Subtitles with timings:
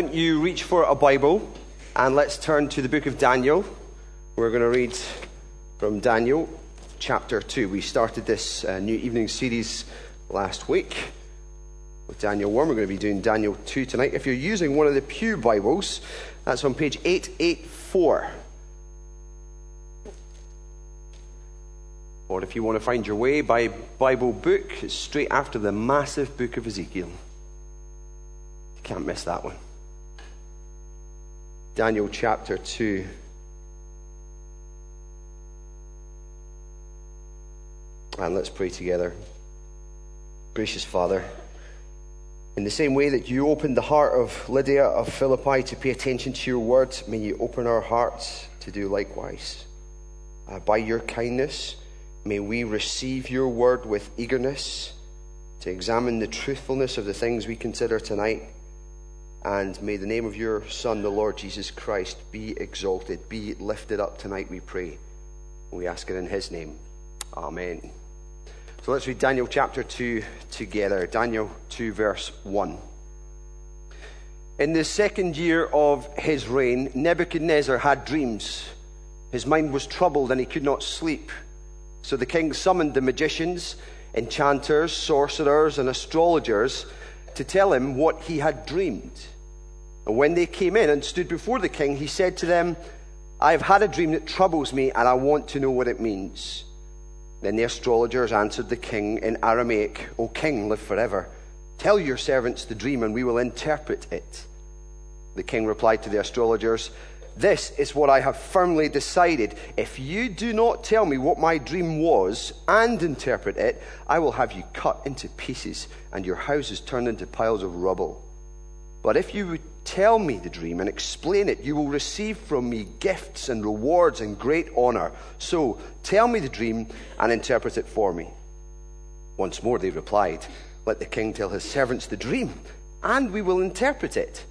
[0.00, 1.46] don't you reach for a Bible
[1.94, 3.66] and let's turn to the book of Daniel.
[4.34, 4.98] We're going to read
[5.76, 6.48] from Daniel
[6.98, 7.68] chapter 2.
[7.68, 9.84] We started this uh, new evening series
[10.30, 10.96] last week
[12.08, 12.66] with Daniel 1.
[12.66, 14.14] We're going to be doing Daniel 2 tonight.
[14.14, 16.00] If you're using one of the Pew Bibles,
[16.46, 18.30] that's on page 884.
[22.28, 25.72] Or if you want to find your way by Bible book, it's straight after the
[25.72, 27.08] massive book of Ezekiel.
[28.76, 29.56] You can't miss that one.
[31.74, 33.06] Daniel chapter 2.
[38.18, 39.14] And let's pray together.
[40.54, 41.24] Gracious Father,
[42.56, 45.90] in the same way that you opened the heart of Lydia of Philippi to pay
[45.90, 49.64] attention to your word, may you open our hearts to do likewise.
[50.48, 51.76] Uh, by your kindness,
[52.24, 54.92] May we receive your word with eagerness
[55.60, 58.48] to examine the truthfulness of the things we consider tonight.
[59.42, 63.98] And may the name of your Son, the Lord Jesus Christ, be exalted, be lifted
[63.98, 64.98] up tonight, we pray.
[65.70, 66.78] We ask it in his name.
[67.34, 67.90] Amen.
[68.82, 71.06] So let's read Daniel chapter 2 together.
[71.06, 72.78] Daniel 2, verse 1.
[74.58, 78.66] In the second year of his reign, Nebuchadnezzar had dreams.
[79.32, 81.32] His mind was troubled and he could not sleep.
[82.02, 83.76] So the king summoned the magicians,
[84.14, 86.84] enchanters, sorcerers, and astrologers
[87.34, 89.26] to tell him what he had dreamed.
[90.06, 92.76] And when they came in and stood before the king, he said to them,
[93.40, 96.00] I have had a dream that troubles me, and I want to know what it
[96.00, 96.64] means.
[97.42, 101.28] Then the astrologers answered the king in Aramaic, O king, live forever.
[101.78, 104.44] Tell your servants the dream, and we will interpret it.
[105.36, 106.90] The king replied to the astrologers,
[107.36, 109.54] this is what I have firmly decided.
[109.76, 114.32] If you do not tell me what my dream was and interpret it, I will
[114.32, 118.24] have you cut into pieces and your house is turned into piles of rubble.
[119.02, 122.68] But if you would tell me the dream and explain it, you will receive from
[122.68, 125.12] me gifts and rewards and great honor.
[125.38, 128.28] So tell me the dream and interpret it for me.
[129.36, 130.44] Once more they replied,
[130.84, 132.52] Let the king tell his servants the dream,
[133.02, 134.44] and we will interpret it.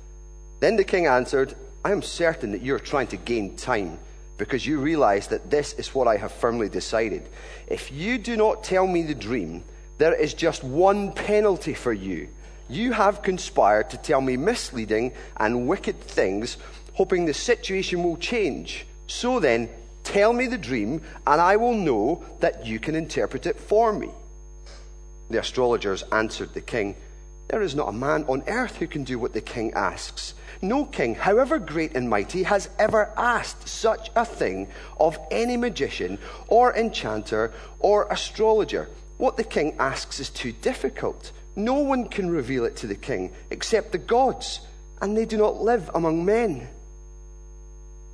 [0.61, 3.99] Then the king answered, I am certain that you're trying to gain time
[4.37, 7.29] because you realize that this is what I have firmly decided.
[7.67, 9.63] If you do not tell me the dream,
[9.99, 12.29] there is just one penalty for you.
[12.69, 16.57] You have conspired to tell me misleading and wicked things,
[16.93, 18.87] hoping the situation will change.
[19.07, 19.69] So then,
[20.03, 24.09] tell me the dream, and I will know that you can interpret it for me.
[25.29, 26.95] The astrologers answered the king,
[27.49, 30.33] There is not a man on earth who can do what the king asks.
[30.61, 36.19] No king, however great and mighty, has ever asked such a thing of any magician
[36.47, 38.87] or enchanter or astrologer.
[39.19, 41.33] What the king asks is too difficult.
[41.53, 44.61] No one can reveal it to the king except the gods,
[45.01, 46.69] and they do not live among men.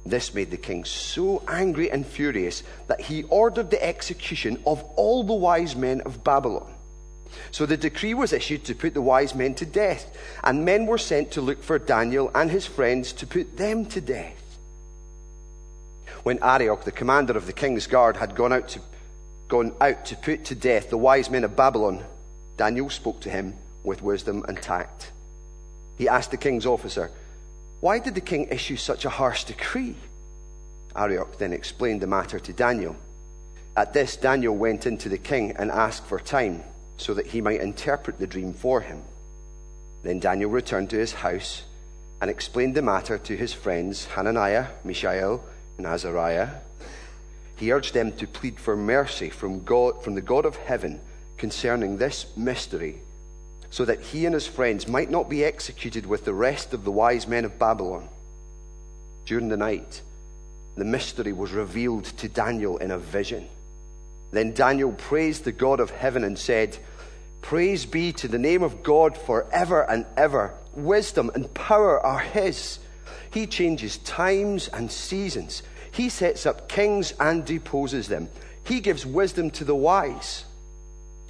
[0.03, 5.23] This made the king so angry and furious that he ordered the execution of all
[5.23, 6.73] the wise men of Babylon.
[7.51, 10.09] So the decree was issued to put the wise men to death,
[10.43, 14.01] and men were sent to look for Daniel and his friends to put them to
[14.01, 14.41] death.
[16.23, 18.79] When Arioch, the commander of the king's guard, had gone out to,
[19.47, 22.03] gone out to put to death the wise men of Babylon,
[22.57, 25.11] Daniel spoke to him with wisdom and tact.
[25.97, 27.11] He asked the king's officer,
[27.79, 29.95] Why did the king issue such a harsh decree?
[30.95, 32.95] Arioch then explained the matter to Daniel.
[33.77, 36.63] At this, Daniel went into the king and asked for time
[36.97, 39.03] so that he might interpret the dream for him.
[40.03, 41.63] Then Daniel returned to his house
[42.21, 45.43] and explained the matter to his friends Hananiah, Mishael,
[45.77, 46.49] and Azariah.
[47.55, 50.99] He urged them to plead for mercy from, God, from the God of heaven
[51.37, 53.01] concerning this mystery,
[53.69, 56.91] so that he and his friends might not be executed with the rest of the
[56.91, 58.07] wise men of Babylon.
[59.25, 60.01] During the night,
[60.75, 63.47] the mystery was revealed to Daniel in a vision.
[64.31, 66.77] Then Daniel praised the God of heaven and said,
[67.41, 70.53] Praise be to the name of God forever and ever.
[70.73, 72.79] Wisdom and power are his.
[73.31, 75.63] He changes times and seasons.
[75.95, 78.29] He sets up kings and deposes them.
[78.65, 80.43] He gives wisdom to the wise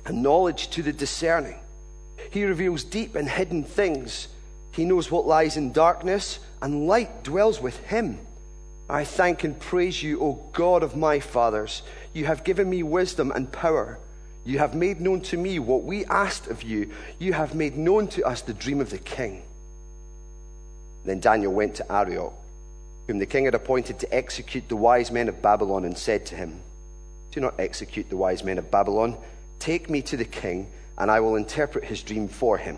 [0.06, 1.59] and knowledge to the discerning.
[2.31, 4.27] He reveals deep and hidden things.
[4.71, 8.17] He knows what lies in darkness, and light dwells with him.
[8.89, 11.83] I thank and praise you, O God of my fathers.
[12.13, 14.00] You have given me wisdom and power.
[14.45, 16.91] You have made known to me what we asked of you.
[17.19, 19.44] You have made known to us the dream of the king.
[21.03, 22.33] Then Daniel went to Arioch,
[23.07, 26.36] whom the king had appointed to execute the wise men of Babylon, and said to
[26.36, 26.62] him,
[27.31, 29.18] Do not execute the wise men of Babylon.
[29.60, 32.78] Take me to the king, and I will interpret his dream for him.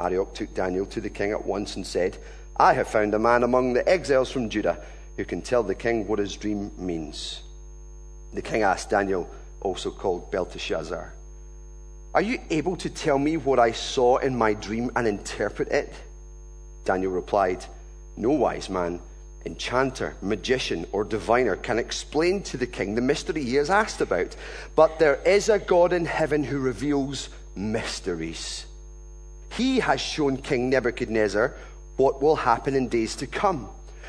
[0.00, 2.18] Arioch took Daniel to the king at once and said,
[2.56, 4.82] I have found a man among the exiles from Judah
[5.16, 7.42] who can tell the king what his dream means.
[8.32, 9.28] The king asked Daniel,
[9.60, 11.12] also called Belteshazzar,
[12.14, 15.92] Are you able to tell me what I saw in my dream and interpret it?
[16.84, 17.64] Daniel replied,
[18.18, 19.00] No wise man,
[19.46, 24.34] enchanter, magician, or diviner can explain to the king the mystery he has asked about.
[24.74, 28.66] But there is a God in heaven who reveals mysteries.
[29.52, 31.54] He has shown King Nebuchadnezzar
[31.96, 33.68] what will happen in days to come.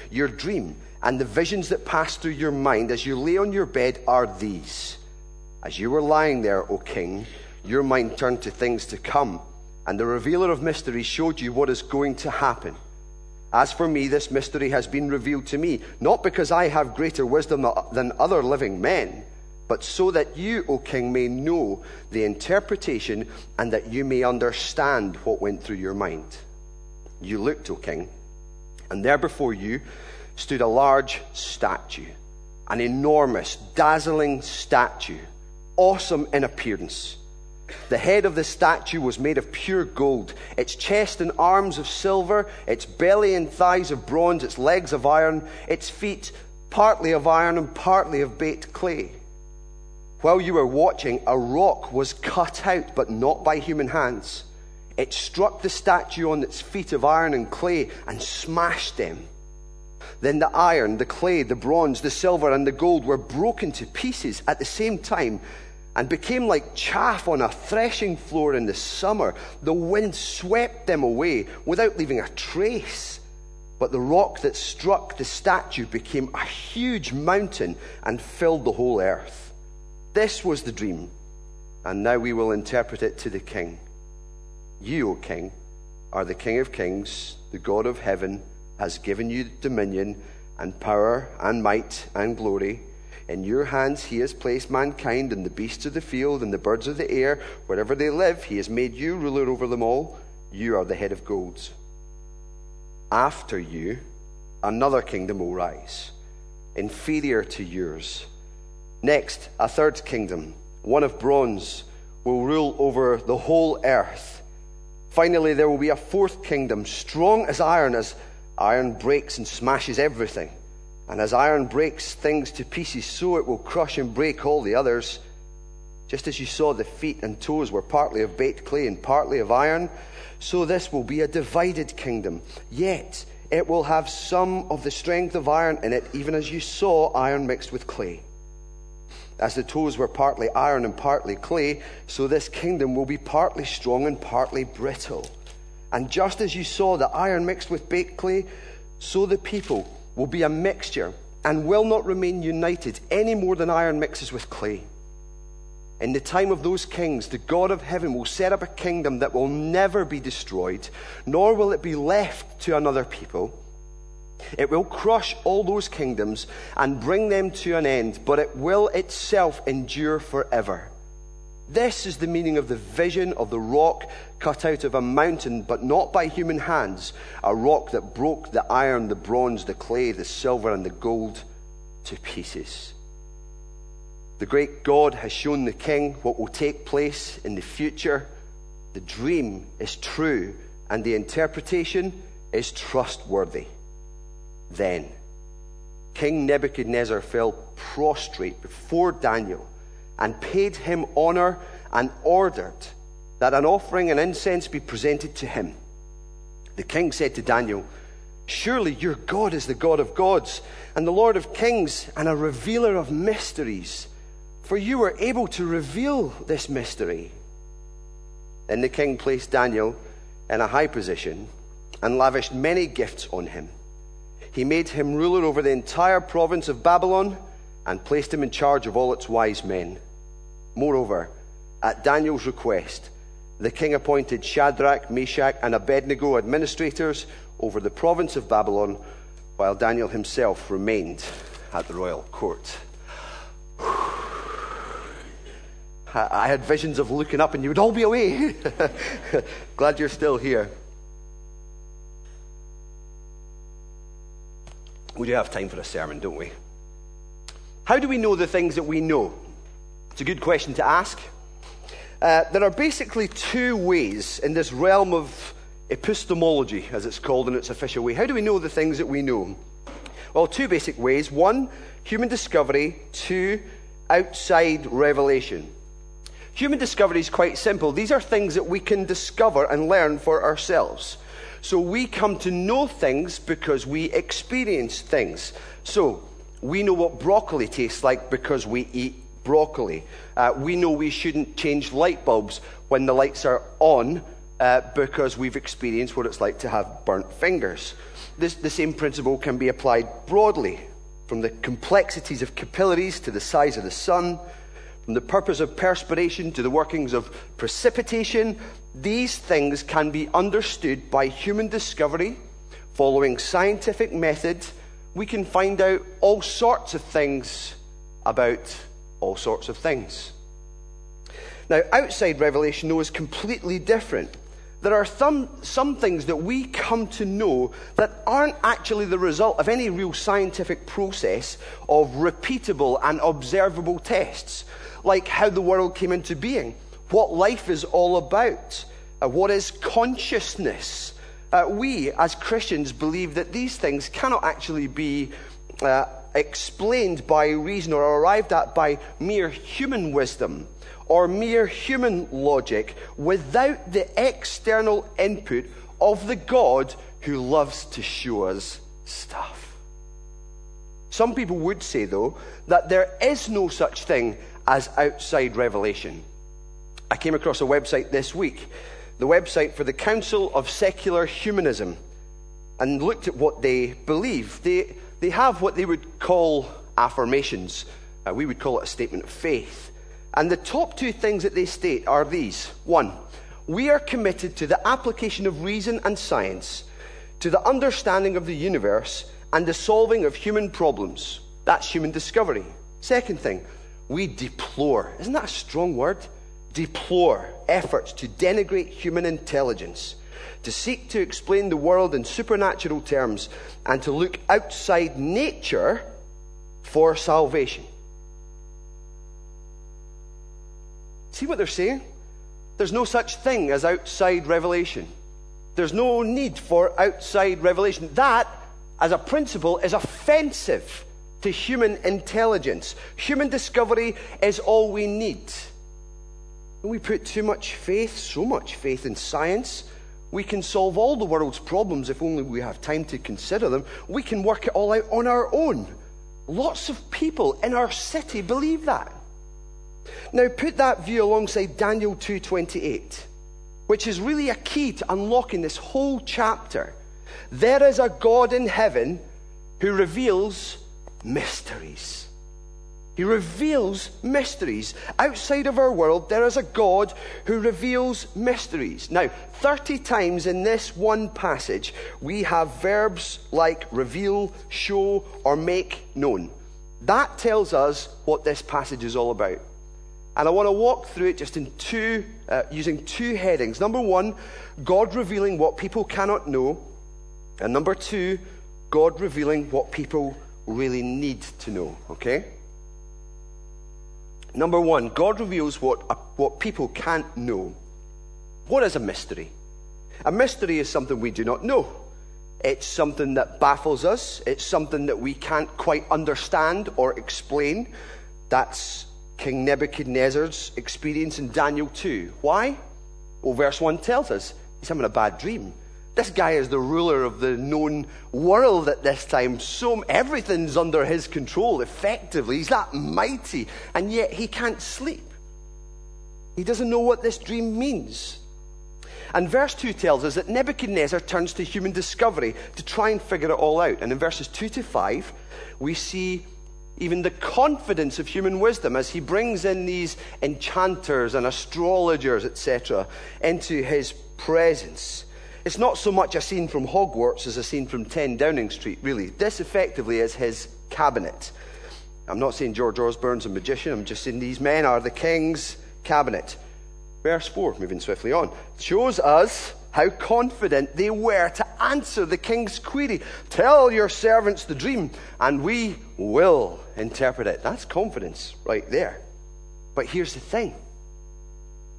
[0.10, 3.68] Your dream and the visions that pass through your mind as you lay on your
[3.68, 4.98] bed are these.
[5.62, 7.28] As you were lying there, O king,
[7.64, 9.40] your mind turned to things to come,
[9.86, 12.76] and the revealer of mysteries showed you what is going to happen.
[13.52, 17.26] As for me, this mystery has been revealed to me, not because I have greater
[17.26, 19.26] wisdom than other living men,
[19.68, 25.16] but so that you, O king, may know the interpretation and that you may understand
[25.18, 26.38] what went through your mind.
[27.22, 28.10] You looked, O king,
[28.90, 29.82] and there before you
[30.36, 32.08] stood a large statue,
[32.68, 35.20] an enormous, dazzling statue,
[35.76, 37.18] awesome in appearance.
[37.90, 41.88] The head of the statue was made of pure gold, its chest and arms of
[41.88, 46.32] silver, its belly and thighs of bronze, its legs of iron, its feet
[46.70, 49.12] partly of iron and partly of baked clay.
[50.22, 54.44] While you were watching, a rock was cut out, but not by human hands.
[54.98, 59.28] It struck the statue on its feet of iron and clay and smashed them.
[60.20, 63.86] Then the iron, the clay, the bronze, the silver, and the gold were broken to
[63.86, 65.40] pieces at the same time
[66.00, 69.36] and became like chaff on a threshing floor in the summer.
[69.64, 73.20] The wind swept them away without leaving a trace.
[73.80, 79.02] But the rock that struck the statue became a huge mountain and filled the whole
[79.02, 79.52] earth.
[80.14, 81.12] This was the dream,
[81.84, 83.78] and now we will interpret it to the king.
[84.80, 85.52] You, O king,
[86.14, 88.42] are the king of kings, the God of heaven
[88.80, 90.22] has given you dominion
[90.60, 92.84] and power and might and glory.
[93.30, 96.58] In your hands he has placed mankind and the beasts of the field and the
[96.58, 98.44] birds of the air, wherever they live.
[98.44, 100.18] He has made you ruler over them all.
[100.52, 101.70] You are the head of gold.
[103.12, 104.00] After you,
[104.64, 106.10] another kingdom will rise,
[106.76, 108.26] inferior to yours.
[109.04, 111.84] Next, a third kingdom, one of bronze,
[112.24, 114.42] will rule over the whole earth.
[115.12, 118.16] Finally, there will be a fourth kingdom, strong as iron, as
[118.60, 120.52] Iron breaks and smashes everything.
[121.10, 124.76] And as iron breaks things to pieces, so it will crush and break all the
[124.76, 125.20] others.
[126.08, 129.40] Just as you saw the feet and toes were partly of baked clay and partly
[129.40, 129.90] of iron,
[130.40, 132.42] so this will be a divided kingdom.
[132.70, 136.60] Yet it will have some of the strength of iron in it, even as you
[136.60, 138.22] saw iron mixed with clay.
[139.40, 143.66] As the toes were partly iron and partly clay, so this kingdom will be partly
[143.66, 145.26] strong and partly brittle.
[145.92, 148.46] And just as you saw the iron mixed with baked clay,
[149.00, 151.14] so the people will be a mixture
[151.44, 154.84] and will not remain united any more than iron mixes with clay.
[156.02, 159.20] In the time of those kings, the God of heaven will set up a kingdom
[159.20, 160.88] that will never be destroyed,
[161.26, 163.54] nor will it be left to another people.
[164.58, 166.48] It will crush all those kingdoms
[166.78, 170.90] and bring them to an end, but it will itself endure forever.
[171.70, 175.62] This is the meaning of the vision of the rock cut out of a mountain,
[175.62, 177.14] but not by human hands,
[177.44, 181.44] a rock that broke the iron, the bronze, the clay, the silver, and the gold
[182.06, 182.96] to pieces.
[184.40, 188.28] The great God has shown the king what will take place in the future.
[188.94, 190.56] The dream is true,
[190.90, 193.68] and the interpretation is trustworthy.
[194.72, 195.08] Then,
[196.16, 199.69] King Nebuchadnezzar fell prostrate before Daniel
[200.20, 201.58] and paid him honor
[201.92, 202.76] and ordered
[203.40, 205.74] that an offering and incense be presented to him.
[206.76, 207.86] The king said to Daniel,
[208.46, 210.62] Surely your God is the God of gods
[210.96, 214.08] and the Lord of kings and a revealer of mysteries,
[214.64, 217.32] for you were able to reveal this mystery.
[218.68, 219.96] Then the king placed Daniel
[220.50, 221.48] in a high position
[222.02, 223.70] and lavished many gifts on him.
[224.52, 227.38] He made him ruler over the entire province of Babylon
[227.86, 230.00] and placed him in charge of all its wise men.
[230.80, 231.30] Moreover,
[231.84, 233.10] at Daniel's request,
[233.60, 237.26] the king appointed Shadrach, Meshach, and Abednego administrators
[237.60, 238.98] over the province of Babylon,
[239.58, 241.22] while Daniel himself remained
[241.74, 242.78] at the royal court.
[246.14, 248.56] I had visions of looking up and you would all be away.
[249.76, 250.72] Glad you're still here.
[255.18, 256.54] We do have time for a sermon, don't we?
[257.84, 259.34] How do we know the things that we know?
[260.20, 261.18] It's a good question to ask.
[262.22, 265.54] Uh, there are basically two ways in this realm of
[265.90, 268.14] epistemology, as it's called in its official way.
[268.14, 269.56] How do we know the things that we know?
[270.34, 271.32] Well, two basic ways.
[271.32, 271.70] One,
[272.04, 272.98] human discovery.
[273.14, 273.62] Two,
[274.10, 275.72] outside revelation.
[276.52, 277.94] Human discovery is quite simple.
[277.94, 281.16] These are things that we can discover and learn for ourselves.
[281.62, 285.54] So we come to know things because we experience things.
[285.86, 286.22] So
[286.62, 290.04] we know what broccoli tastes like because we eat broccoli.
[290.36, 294.22] Uh, we know we shouldn't change light bulbs when the lights are on
[294.60, 297.94] uh, because we've experienced what it's like to have burnt fingers.
[298.38, 300.80] This, the same principle can be applied broadly,
[301.28, 304.40] from the complexities of capillaries to the size of the sun,
[305.06, 308.58] from the purpose of perspiration to the workings of precipitation.
[308.96, 312.38] These things can be understood by human discovery,
[312.94, 314.66] following scientific method.
[315.14, 317.76] We can find out all sorts of things
[318.26, 318.76] about
[319.20, 320.34] all sorts of things.
[321.70, 324.36] Now, outside revelation, though, is completely different.
[324.82, 329.60] There are some, some things that we come to know that aren't actually the result
[329.60, 331.58] of any real scientific process
[331.90, 334.66] of repeatable and observable tests,
[335.04, 336.76] like how the world came into being,
[337.10, 338.84] what life is all about,
[339.22, 341.14] uh, what is consciousness.
[341.52, 345.32] Uh, we, as Christians, believe that these things cannot actually be
[345.82, 346.06] uh,
[346.36, 350.68] explained by reason or arrived at by mere human wisdom
[351.08, 355.66] or mere human logic without the external input
[356.00, 359.76] of the God who loves to show us stuff.
[361.10, 366.24] Some people would say, though, that there is no such thing as outside revelation.
[367.10, 368.68] I came across a website this week,
[369.18, 371.98] the website for the Council of Secular Humanism,
[372.80, 374.62] and looked at what they believe.
[374.62, 377.86] They, they have what they would call affirmations.
[378.26, 379.92] Uh, we would call it a statement of faith.
[380.34, 383.14] And the top two things that they state are these one,
[383.68, 386.84] we are committed to the application of reason and science,
[387.40, 391.40] to the understanding of the universe, and the solving of human problems.
[391.66, 392.66] That's human discovery.
[393.02, 393.66] Second thing,
[394.08, 395.14] we deplore.
[395.20, 396.26] Isn't that a strong word?
[396.74, 400.16] Deplore efforts to denigrate human intelligence,
[400.64, 403.50] to seek to explain the world in supernatural terms,
[403.86, 406.02] and to look outside nature
[406.84, 407.86] for salvation.
[411.32, 412.02] See what they're saying?
[412.78, 415.08] There's no such thing as outside revelation.
[415.76, 418.10] There's no need for outside revelation.
[418.16, 418.48] That,
[419.00, 421.06] as a principle, is offensive
[421.42, 422.96] to human intelligence.
[423.16, 425.52] Human discovery is all we need.
[426.82, 429.84] When we put too much faith, so much faith in science,
[430.32, 433.86] we can solve all the world's problems if only we have time to consider them.
[434.08, 435.88] We can work it all out on our own.
[436.48, 439.12] Lots of people in our city believe that.
[440.32, 443.26] Now put that view alongside Daniel 2:28,
[443.88, 446.94] which is really a key to unlocking this whole chapter.
[447.52, 449.20] There is a God in heaven
[449.82, 450.78] who reveals
[451.24, 452.29] mysteries.
[453.20, 454.94] He reveals mysteries.
[455.20, 459.12] Outside of our world, there is a God who reveals mysteries.
[459.12, 466.08] Now, 30 times in this one passage, we have verbs like reveal, show, or make
[466.16, 466.50] known.
[467.02, 469.60] That tells us what this passage is all about.
[470.38, 473.82] And I want to walk through it just in two, uh, using two headings.
[473.82, 474.34] Number one,
[474.86, 476.82] God revealing what people cannot know.
[477.60, 478.40] And number two,
[478.90, 481.98] God revealing what people really need to know.
[482.12, 482.46] Okay?
[484.54, 487.76] Number one, God reveals what, uh, what people can't know.
[488.68, 489.52] What is a mystery?
[490.26, 491.88] A mystery is something we do not know.
[492.64, 494.42] It's something that baffles us.
[494.46, 497.94] It's something that we can't quite understand or explain.
[498.50, 499.06] That's
[499.38, 502.34] King Nebuchadnezzar's experience in Daniel 2.
[502.42, 502.78] Why?
[503.42, 505.74] Well, verse 1 tells us he's having a bad dream.
[506.16, 509.60] This guy is the ruler of the known world at this time.
[509.60, 512.58] So everything's under his control, effectively.
[512.58, 515.24] He's that mighty, and yet he can't sleep.
[516.56, 518.40] He doesn't know what this dream means.
[519.34, 523.52] And verse 2 tells us that Nebuchadnezzar turns to human discovery to try and figure
[523.52, 524.02] it all out.
[524.02, 525.34] And in verses 2 to 5,
[525.80, 526.46] we see
[526.98, 533.08] even the confidence of human wisdom as he brings in these enchanters and astrologers, etc.,
[533.42, 535.26] into his presence.
[535.66, 539.00] It's not so much a scene from Hogwarts as a scene from 10 Downing Street,
[539.02, 539.28] really.
[539.28, 541.52] This effectively is his cabinet.
[542.28, 545.78] I'm not saying George Osborne's a magician, I'm just saying these men are the king's
[546.04, 546.58] cabinet.
[547.24, 552.80] Verse 4, moving swiftly on, shows us how confident they were to answer the king's
[552.80, 553.22] query.
[553.50, 557.64] Tell your servants the dream, and we will interpret it.
[557.64, 559.20] That's confidence right there.
[559.96, 560.76] But here's the thing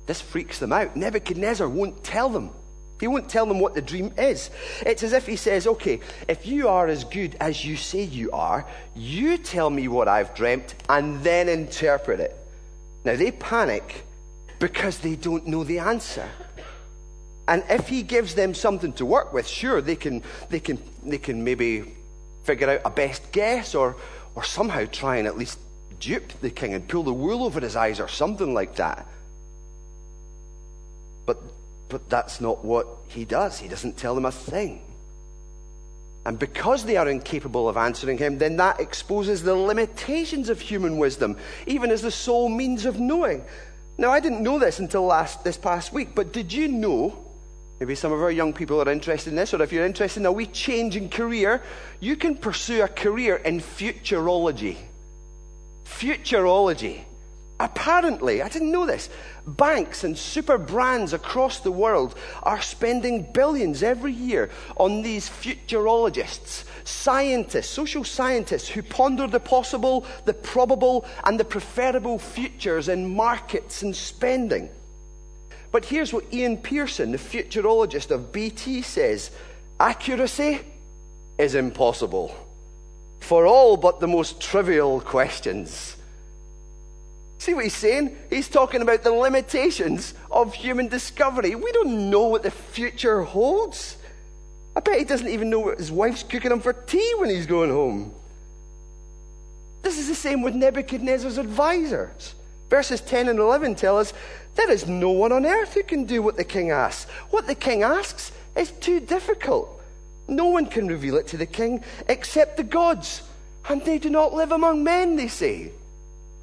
[0.06, 0.96] this freaks them out.
[0.96, 2.50] Nebuchadnezzar won't tell them
[3.00, 4.50] He won't tell them what the dream is.
[4.84, 8.30] It's as if he says, Okay, if you are as good as you say you
[8.32, 12.36] are, you tell me what I've dreamt and then interpret it.
[13.04, 14.04] Now they panic
[14.58, 16.28] because they don't know the answer.
[17.48, 21.18] And if he gives them something to work with, sure, they can, they can, they
[21.18, 21.96] can maybe
[22.44, 23.96] figure out a best guess or,
[24.34, 25.58] or somehow try and at least
[25.98, 29.06] dupe the king and pull the wool over his eyes or something like that.
[31.26, 31.38] But,
[31.90, 33.58] but that's not what he does.
[33.58, 34.82] He doesn't tell them a thing.
[36.24, 40.98] And because they are incapable of answering him, then that exposes the limitations of human
[40.98, 43.44] wisdom, even as the sole means of knowing.
[43.98, 47.30] Now, I didn't know this until last, this past week, but did you know
[47.80, 50.26] Maybe some of our young people are interested in this, or if you're interested in
[50.26, 51.62] a wee change in career,
[51.98, 54.76] you can pursue a career in futurology.
[55.86, 57.04] Futurology.
[57.60, 59.10] Apparently, I didn't know this,
[59.46, 64.48] banks and super brands across the world are spending billions every year
[64.78, 72.18] on these futurologists, scientists, social scientists who ponder the possible, the probable, and the preferable
[72.18, 74.70] futures in markets and spending.
[75.70, 79.30] But here's what Ian Pearson, the futurologist of BT, says
[79.78, 80.60] accuracy
[81.36, 82.34] is impossible
[83.20, 85.98] for all but the most trivial questions.
[87.40, 88.14] See what he's saying?
[88.28, 91.54] He's talking about the limitations of human discovery.
[91.54, 93.96] We don't know what the future holds.
[94.76, 97.46] I bet he doesn't even know what his wife's cooking him for tea when he's
[97.46, 98.14] going home.
[99.80, 102.34] This is the same with Nebuchadnezzar's advisors.
[102.68, 104.12] Verses 10 and 11 tell us
[104.54, 107.10] there is no one on earth who can do what the king asks.
[107.30, 109.80] What the king asks is too difficult.
[110.28, 113.22] No one can reveal it to the king except the gods,
[113.66, 115.72] and they do not live among men, they say.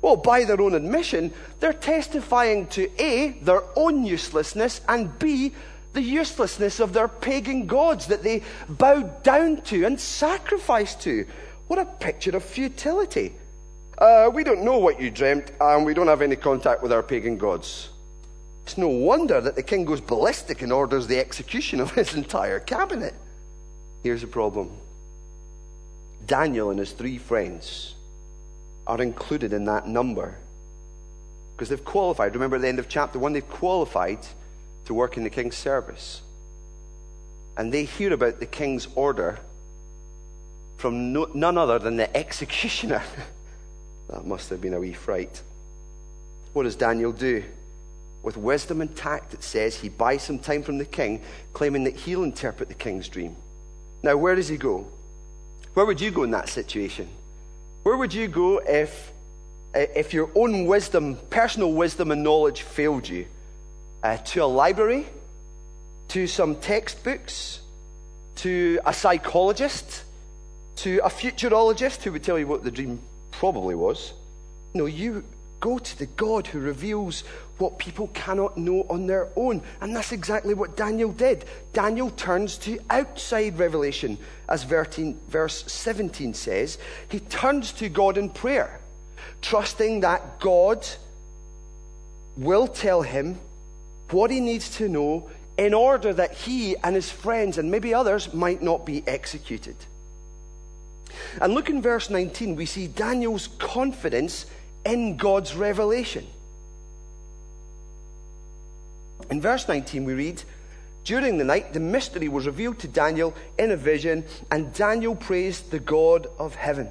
[0.01, 5.53] Well, by their own admission, they're testifying to A, their own uselessness, and B,
[5.93, 11.25] the uselessness of their pagan gods that they bow down to and sacrifice to.
[11.67, 13.33] What a picture of futility.
[13.97, 17.01] Uh, we don't know what you dreamt, and we don't have any contact with our
[17.01, 17.89] pagan gods.
[18.63, 22.59] It's no wonder that the king goes ballistic and orders the execution of his entire
[22.59, 23.15] cabinet.
[24.03, 24.71] Here's the problem
[26.25, 27.95] Daniel and his three friends
[28.87, 30.35] are included in that number
[31.55, 32.33] because they've qualified.
[32.33, 34.19] Remember at the end of chapter 1, they've qualified
[34.85, 36.21] to work in the king's service.
[37.57, 39.39] And they hear about the king's order
[40.77, 43.01] from no, none other than the executioner.
[44.09, 45.41] That must have been a wee fright.
[46.53, 47.43] What does Daniel do?
[48.23, 51.21] With wisdom and tact, it says he buys some time from the king,
[51.53, 53.35] claiming that he'll interpret the king's dream.
[54.03, 54.87] Now, where does he go?
[55.73, 57.09] Where would you go in that situation?
[57.87, 59.13] Where would you go if,
[59.73, 63.27] if your own wisdom, personal wisdom and knowledge failed you?
[64.03, 65.07] Uh, to a library?
[66.09, 67.61] To some textbooks?
[68.43, 70.03] To a psychologist?
[70.83, 72.99] To a futurologist who would tell you what the dream
[73.31, 74.11] probably was.
[74.73, 75.23] No, you
[75.61, 77.23] go to the God who reveals
[77.57, 79.61] what people cannot know on their own.
[79.81, 81.45] And that's exactly what Daniel did.
[81.73, 84.17] Daniel turns to outside revelation,
[84.47, 86.77] as verse 17 says.
[87.09, 88.79] He turns to God in prayer,
[89.41, 90.85] trusting that God
[92.35, 93.39] will tell him
[94.11, 98.33] what he needs to know in order that he and his friends and maybe others
[98.33, 99.75] might not be executed.
[101.41, 104.45] And look in verse 19, we see Daniel's confidence
[104.85, 106.27] in God's revelation.
[109.29, 110.41] In verse 19, we read,
[111.03, 115.71] During the night, the mystery was revealed to Daniel in a vision, and Daniel praised
[115.71, 116.89] the God of heaven.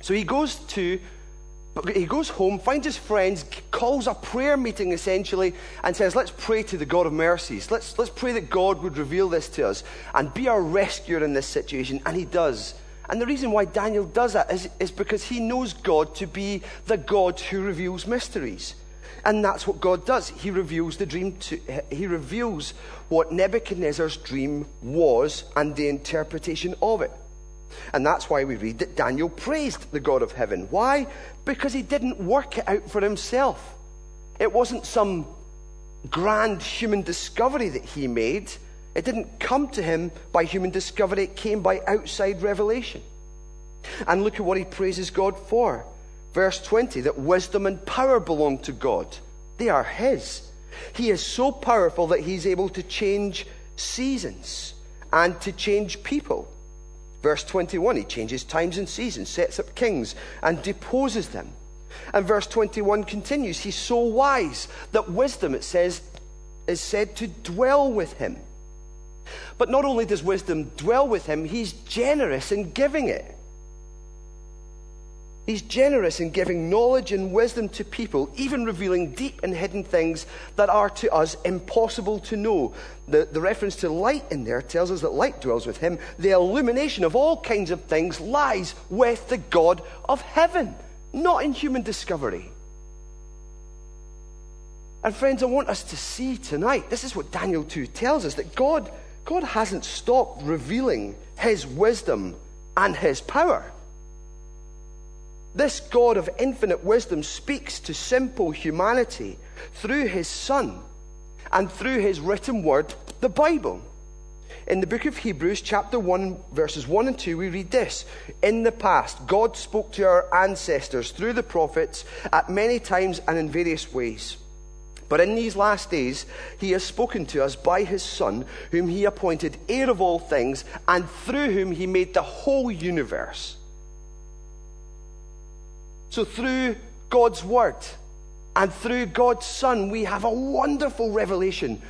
[0.00, 1.00] So he goes to
[1.92, 6.62] he goes home, finds his friends, calls a prayer meeting essentially, and says, Let's pray
[6.64, 7.70] to the God of mercies.
[7.70, 9.82] Let's, let's pray that God would reveal this to us
[10.14, 12.00] and be our rescuer in this situation.
[12.06, 12.74] And he does.
[13.08, 16.62] And the reason why Daniel does that is, is because he knows God to be
[16.86, 18.76] the God who reveals mysteries.
[19.24, 20.28] And that's what God does.
[20.28, 21.60] He reveals the dream to,
[21.90, 22.74] he reveals
[23.08, 27.10] what Nebuchadnezzar's dream was and the interpretation of it.
[27.92, 30.68] And that's why we read that Daniel praised the God of heaven.
[30.70, 31.06] Why?
[31.44, 33.74] Because he didn't work it out for himself.
[34.38, 35.26] It wasn't some
[36.10, 38.52] grand human discovery that he made.
[38.94, 43.02] It didn't come to him by human discovery, it came by outside revelation.
[44.06, 45.84] And look at what he praises God for.
[46.34, 49.16] Verse 20 that wisdom and power belong to God,
[49.56, 50.42] they are his.
[50.92, 54.74] He is so powerful that he's able to change seasons
[55.12, 56.52] and to change people.
[57.22, 61.52] Verse 21, he changes times and seasons, sets up kings, and deposes them.
[62.12, 66.02] And verse 21 continues, he's so wise that wisdom, it says,
[66.66, 68.36] is said to dwell with him.
[69.56, 73.36] But not only does wisdom dwell with him, he's generous in giving it.
[75.46, 80.24] He's generous in giving knowledge and wisdom to people, even revealing deep and hidden things
[80.56, 82.72] that are to us impossible to know.
[83.08, 85.98] The, the reference to light in there tells us that light dwells with him.
[86.18, 90.74] The illumination of all kinds of things lies with the God of heaven,
[91.12, 92.50] not in human discovery.
[95.02, 98.34] And friends, I want us to see tonight, this is what Daniel 2 tells us,
[98.34, 98.90] that God,
[99.26, 102.34] God hasn't stopped revealing his wisdom
[102.78, 103.70] and his power.
[105.54, 109.38] This God of infinite wisdom speaks to simple humanity
[109.74, 110.80] through his Son
[111.52, 113.80] and through his written word, the Bible.
[114.66, 118.04] In the book of Hebrews, chapter 1, verses 1 and 2, we read this
[118.42, 123.38] In the past, God spoke to our ancestors through the prophets at many times and
[123.38, 124.38] in various ways.
[125.08, 126.26] But in these last days,
[126.58, 130.64] he has spoken to us by his Son, whom he appointed heir of all things,
[130.88, 133.58] and through whom he made the whole universe.
[136.14, 136.76] So, through
[137.10, 137.74] God's Word
[138.54, 141.82] and through God's Son, we have a wonderful revelation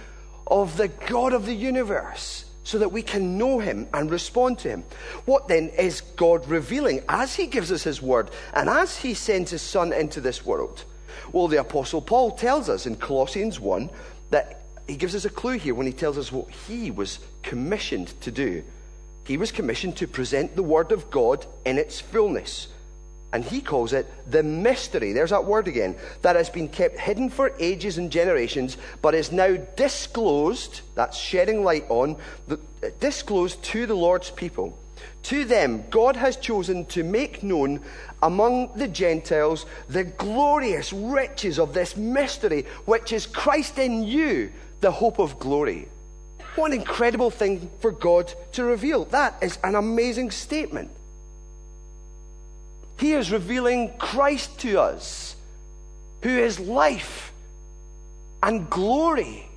[0.46, 4.70] of the God of the universe so that we can know Him and respond to
[4.70, 4.84] Him.
[5.26, 9.50] What then is God revealing as He gives us His Word and as He sends
[9.50, 10.84] His Son into this world?
[11.30, 13.90] Well, the Apostle Paul tells us in Colossians 1
[14.30, 18.18] that he gives us a clue here when he tells us what he was commissioned
[18.22, 18.64] to do.
[19.24, 22.68] He was commissioned to present the Word of God in its fullness
[23.34, 25.12] and he calls it the mystery.
[25.12, 25.96] There's that word again.
[26.22, 30.82] That has been kept hidden for ages and generations, but is now disclosed.
[30.94, 32.16] That's shedding light on,
[32.46, 34.78] the, uh, disclosed to the Lord's people.
[35.24, 37.80] To them, God has chosen to make known
[38.22, 44.92] among the Gentiles the glorious riches of this mystery, which is Christ in you, the
[44.92, 45.88] hope of glory.
[46.54, 49.06] What an incredible thing for God to reveal.
[49.06, 50.92] That is an amazing statement.
[52.96, 55.36] He is revealing Christ to us,
[56.22, 57.32] who is life
[58.42, 59.48] and glory.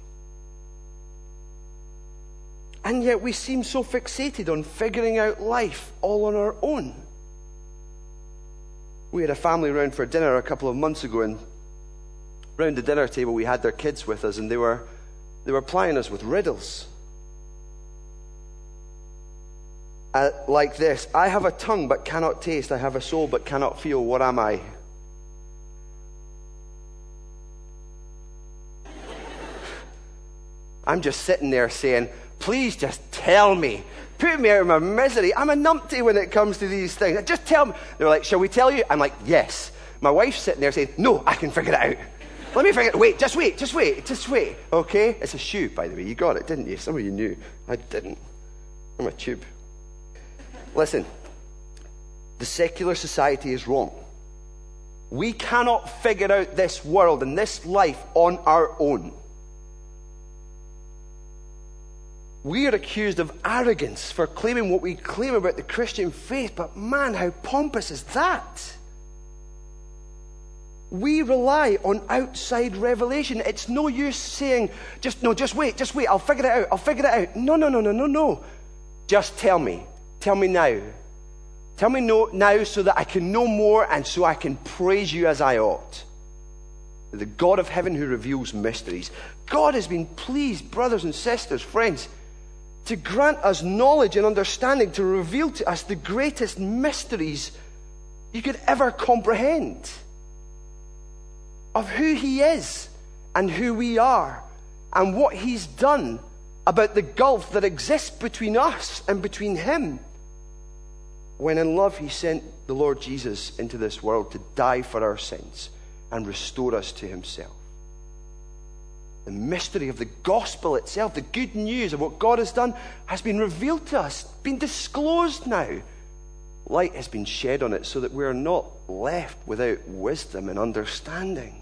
[2.83, 6.95] And yet we seem so fixated on figuring out life all on our own.
[9.11, 11.39] We had a family round for dinner a couple of months ago, and
[12.55, 14.87] round the dinner table we had their kids with us, and they were,
[15.45, 16.87] they were plying us with riddles.
[20.17, 23.45] Uh, like this I have a tongue but cannot taste, I have a soul but
[23.45, 24.03] cannot feel.
[24.03, 24.59] What am I?
[30.85, 33.83] I'm just sitting there saying, Please just tell me.
[34.17, 35.35] Put me out of my misery.
[35.35, 37.21] I'm a numpty when it comes to these things.
[37.23, 37.73] Just tell me.
[37.97, 38.83] They're like, Shall we tell you?
[38.89, 39.71] I'm like, Yes.
[40.01, 41.97] My wife's sitting there saying, No, I can figure it out.
[42.55, 44.55] Let me figure it Wait, just wait, just wait, just wait.
[44.71, 45.17] Okay?
[45.21, 46.03] It's a shoe, by the way.
[46.03, 46.77] You got it, didn't you?
[46.77, 47.35] Some of you knew.
[47.67, 48.17] I didn't.
[48.97, 49.43] I'm a tube.
[50.77, 51.07] Listen,
[52.37, 53.91] the secular society is wrong.
[55.09, 59.11] We cannot figure out this world and this life on our own.
[62.43, 66.77] We are accused of arrogance for claiming what we claim about the Christian faith, but
[66.77, 68.77] man, how pompous is that?
[70.91, 73.41] We rely on outside revelation.
[73.43, 74.69] It's no use saying,
[75.01, 77.35] just no, just wait, just wait, I'll figure it out, I'll figure it out.
[77.35, 78.43] No, no, no, no, no, no.
[79.07, 79.83] Just tell me.
[80.19, 80.79] Tell me now.
[81.77, 85.13] Tell me no, now so that I can know more and so I can praise
[85.13, 86.03] you as I ought.
[87.11, 89.11] The God of heaven who reveals mysteries.
[89.45, 92.09] God has been pleased, brothers and sisters, friends,
[92.85, 97.51] to grant us knowledge and understanding, to reveal to us the greatest mysteries
[98.33, 99.89] you could ever comprehend
[101.75, 102.89] of who He is
[103.35, 104.41] and who we are
[104.93, 106.19] and what He's done
[106.65, 109.99] about the gulf that exists between us and between Him
[111.37, 115.17] when in love he sent the Lord Jesus into this world to die for our
[115.17, 115.69] sins
[116.11, 117.53] and restore us to himself.
[119.25, 122.73] The mystery of the gospel itself, the good news of what God has done,
[123.07, 125.81] has been revealed to us, been disclosed now.
[126.65, 130.57] Light has been shed on it so that we are not left without wisdom and
[130.57, 131.61] understanding.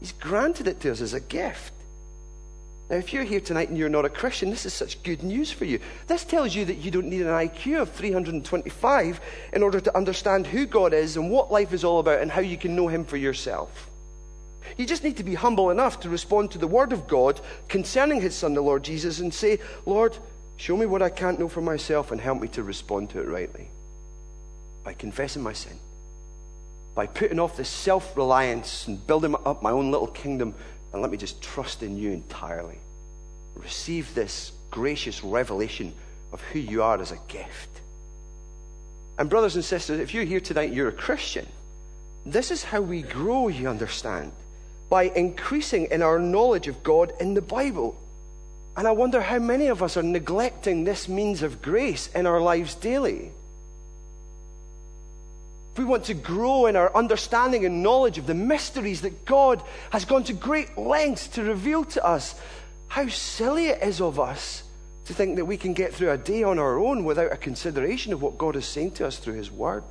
[0.00, 1.72] He's granted it to us as a gift.
[2.90, 5.52] Now, if you're here tonight and you're not a Christian, this is such good news
[5.52, 5.78] for you.
[6.08, 9.20] This tells you that you don't need an IQ of 325
[9.52, 12.40] in order to understand who God is and what life is all about and how
[12.40, 13.88] you can know Him for yourself.
[14.76, 18.20] You just need to be humble enough to respond to the Word of God concerning
[18.20, 20.18] His Son, the Lord Jesus, and say, Lord,
[20.56, 23.28] show me what I can't know for myself and help me to respond to it
[23.28, 23.68] rightly.
[24.82, 25.78] By confessing my sin,
[26.96, 30.56] by putting off this self reliance and building up my own little kingdom
[30.92, 32.78] and let me just trust in you entirely.
[33.54, 35.92] Receive this gracious revelation
[36.32, 37.68] of who you are as a gift.
[39.18, 41.46] And, brothers and sisters, if you're here tonight, you're a Christian.
[42.24, 44.32] This is how we grow, you understand,
[44.88, 47.96] by increasing in our knowledge of God in the Bible.
[48.76, 52.40] And I wonder how many of us are neglecting this means of grace in our
[52.40, 53.32] lives daily.
[55.80, 60.04] We want to grow in our understanding and knowledge of the mysteries that God has
[60.04, 62.38] gone to great lengths to reveal to us,
[62.88, 64.62] how silly it is of us
[65.06, 68.12] to think that we can get through a day on our own without a consideration
[68.12, 69.84] of what God is saying to us through His Word.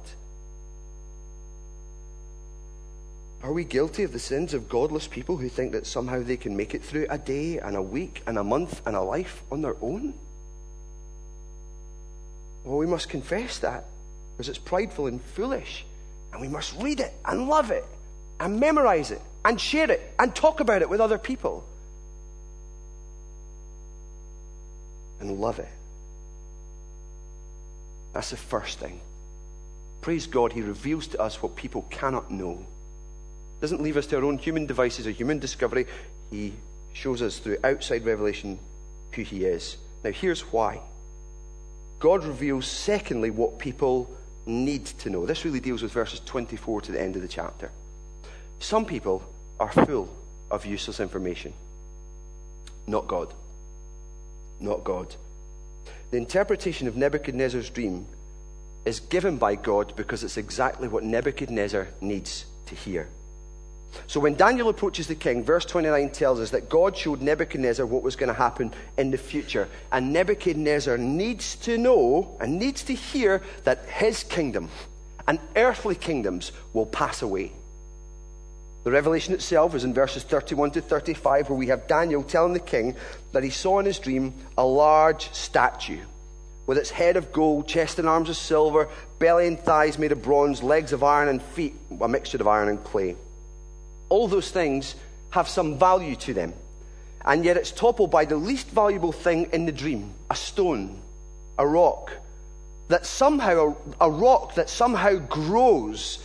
[3.42, 6.56] Are we guilty of the sins of godless people who think that somehow they can
[6.56, 9.64] make it through a day and a week and a month and a life on
[9.64, 10.14] their own?
[12.64, 13.86] Well, we must confess that
[14.40, 15.86] because it's prideful and foolish.
[16.32, 17.86] And we must read it and love it
[18.40, 21.66] and memorize it and share it and talk about it with other people.
[25.20, 25.68] And love it.
[28.14, 29.02] That's the first thing.
[30.00, 32.66] Praise God, He reveals to us what people cannot know
[33.60, 35.86] doesn't leave us to our own human devices or human discovery.
[36.32, 36.54] He
[36.94, 38.58] shows us through outside revelation
[39.12, 39.76] who He is.
[40.02, 40.80] Now, here's why.
[42.00, 44.10] God reveals, secondly, what people
[44.46, 45.26] need to know.
[45.26, 47.72] This really deals with verses 24 to the end of the chapter.
[48.60, 49.24] Some people
[49.60, 50.10] are full
[50.52, 51.54] of useless information.
[52.88, 53.34] Not God.
[54.60, 55.16] Not God.
[56.12, 58.08] The interpretation of Nebuchadnezzar's dream
[58.86, 63.08] is given by God because it's exactly what Nebuchadnezzar needs to hear.
[64.08, 68.04] So when Daniel approaches the king, verse 29 tells us that God showed Nebuchadnezzar what
[68.04, 69.68] was going to happen in the future.
[69.92, 74.70] And Nebuchadnezzar needs to know and needs to hear that his kingdom
[75.28, 77.52] and earthly kingdoms will pass away.
[78.84, 82.60] The revelation itself is in verses 31 to 35, where we have Daniel telling the
[82.60, 82.96] king
[83.34, 86.00] that he saw in his dream a large statue
[86.66, 88.88] with its head of gold, chest and arms of silver,
[89.20, 92.70] belly and thighs made of bronze, legs of iron, and feet a mixture of iron
[92.70, 93.16] and clay
[94.10, 94.96] all those things
[95.32, 96.54] have some value to them.
[97.26, 101.00] And yet it's toppled by the least valuable thing in the dream a stone,
[101.58, 102.12] a rock.
[102.88, 106.24] That somehow, a, a rock that somehow grows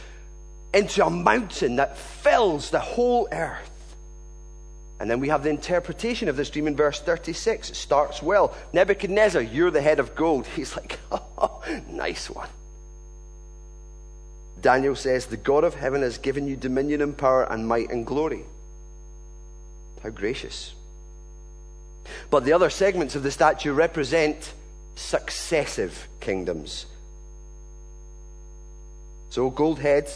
[0.73, 3.70] into a mountain that fills the whole earth.
[4.99, 7.70] And then we have the interpretation of this dream in verse 36.
[7.70, 8.55] It starts well.
[8.73, 10.47] Nebuchadnezzar, you're the head of gold.
[10.57, 12.49] He's like, oh, nice one.
[14.64, 18.07] Daniel says, The God of heaven has given you dominion and power and might and
[18.07, 18.46] glory.
[20.03, 20.72] How gracious.
[22.31, 24.55] But the other segments of the statue represent
[24.94, 26.87] successive kingdoms.
[29.29, 30.11] So, gold head.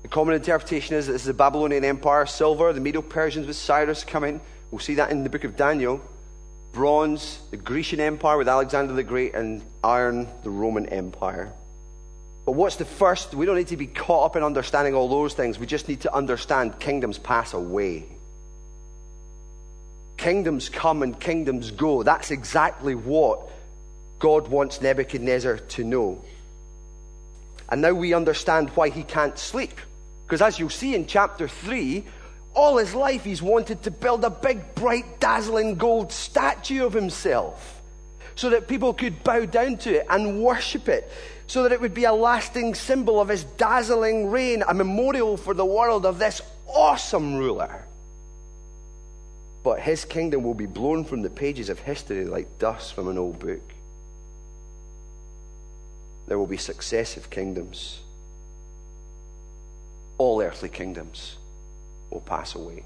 [0.00, 2.24] The common interpretation is that this is the Babylonian Empire.
[2.24, 4.40] Silver, the Medo Persians with Cyrus coming.
[4.70, 6.00] We'll see that in the book of Daniel.
[6.72, 9.34] Bronze, the Grecian Empire with Alexander the Great.
[9.34, 11.52] And iron, the Roman Empire.
[12.48, 13.34] But what's the first?
[13.34, 15.58] We don't need to be caught up in understanding all those things.
[15.58, 18.06] We just need to understand kingdoms pass away.
[20.16, 22.02] Kingdoms come and kingdoms go.
[22.02, 23.50] That's exactly what
[24.18, 26.24] God wants Nebuchadnezzar to know.
[27.68, 29.78] And now we understand why he can't sleep.
[30.24, 32.02] Because as you'll see in chapter 3,
[32.54, 37.82] all his life he's wanted to build a big, bright, dazzling gold statue of himself
[38.36, 41.12] so that people could bow down to it and worship it
[41.48, 45.54] so that it would be a lasting symbol of his dazzling reign, a memorial for
[45.54, 47.84] the world of this awesome ruler.
[49.64, 53.16] But his kingdom will be blown from the pages of history like dust from an
[53.16, 53.62] old book.
[56.26, 58.00] There will be successive kingdoms.
[60.18, 61.38] All earthly kingdoms
[62.10, 62.84] will pass away.